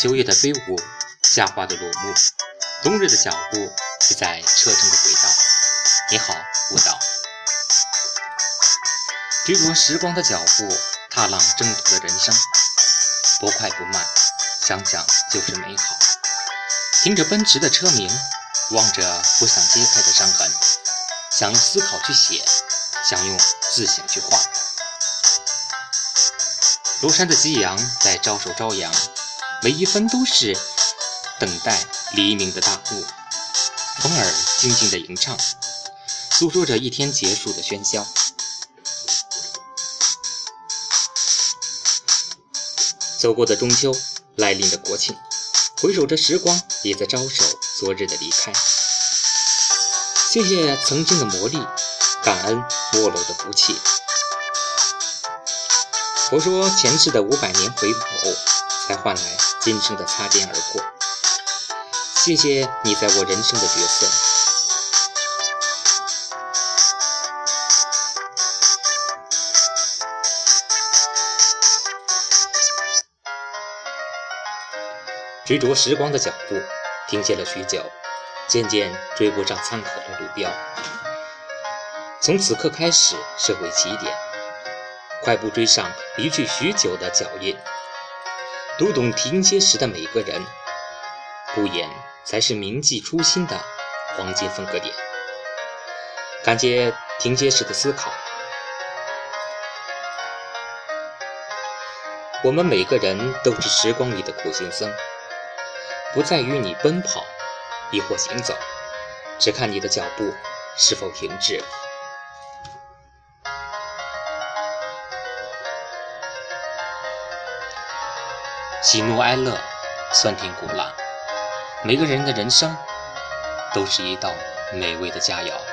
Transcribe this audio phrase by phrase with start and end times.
[0.00, 0.80] 秋叶的飞舞，
[1.24, 2.14] 夏花的落幕，
[2.84, 3.68] 冬日的脚步
[4.00, 5.28] 是在车程的轨道。
[6.12, 6.32] 你好，
[6.70, 6.96] 舞蹈。
[9.44, 10.68] 追逐时光的脚步，
[11.10, 12.32] 踏浪征途的人生，
[13.40, 14.06] 不快不慢，
[14.64, 15.96] 想想就是美好。
[17.02, 18.08] 听着奔驰的车鸣，
[18.70, 20.48] 望着不想揭开的伤痕，
[21.32, 22.44] 想用思考去写，
[23.04, 23.36] 想用
[23.72, 24.38] 自省去画。
[27.02, 28.92] 庐山的夕阳在招手朝阳，
[29.60, 30.56] 每一分都是
[31.40, 33.04] 等待黎明的大幕。
[34.00, 35.36] 风儿静静的吟唱，
[36.30, 38.06] 诉说着一天结束的喧嚣。
[43.18, 43.92] 走过的中秋，
[44.36, 45.16] 来临的国庆，
[45.82, 47.44] 回首着时光，也在招手
[47.80, 48.52] 昨日的离开。
[50.30, 51.66] 谢谢曾经的磨砺，
[52.22, 52.62] 感恩
[52.92, 53.76] 没落的不弃。
[56.30, 58.36] 佛说前世的五百年回眸，
[58.88, 59.22] 才换来
[59.60, 60.82] 今生的擦肩而过。
[62.14, 64.06] 谢谢你在我人生的角色。
[75.44, 76.58] 追逐时光的脚步，
[77.08, 77.84] 停歇了许久，
[78.48, 80.50] 渐渐追不上参考的路标。
[82.22, 84.14] 从此刻开始，社会起点，
[85.22, 87.54] 快步追上离去许久的脚印。
[88.78, 90.40] 读懂停歇时的每个人，
[91.52, 91.90] 不言
[92.22, 93.60] 才是铭记初心的
[94.16, 94.94] 黄金分割点。
[96.44, 98.12] 感谢停歇时的思考。
[102.44, 104.88] 我们每个人都是时光里的苦行僧。
[106.14, 107.26] 不在于你奔跑，
[107.90, 108.56] 亦或行走，
[109.40, 110.32] 只看你的脚步
[110.76, 111.60] 是否停滞。
[118.80, 119.58] 喜怒哀乐，
[120.12, 120.92] 酸甜苦辣，
[121.82, 122.76] 每个人的人生
[123.74, 124.32] 都是一道
[124.72, 125.67] 美味的佳肴。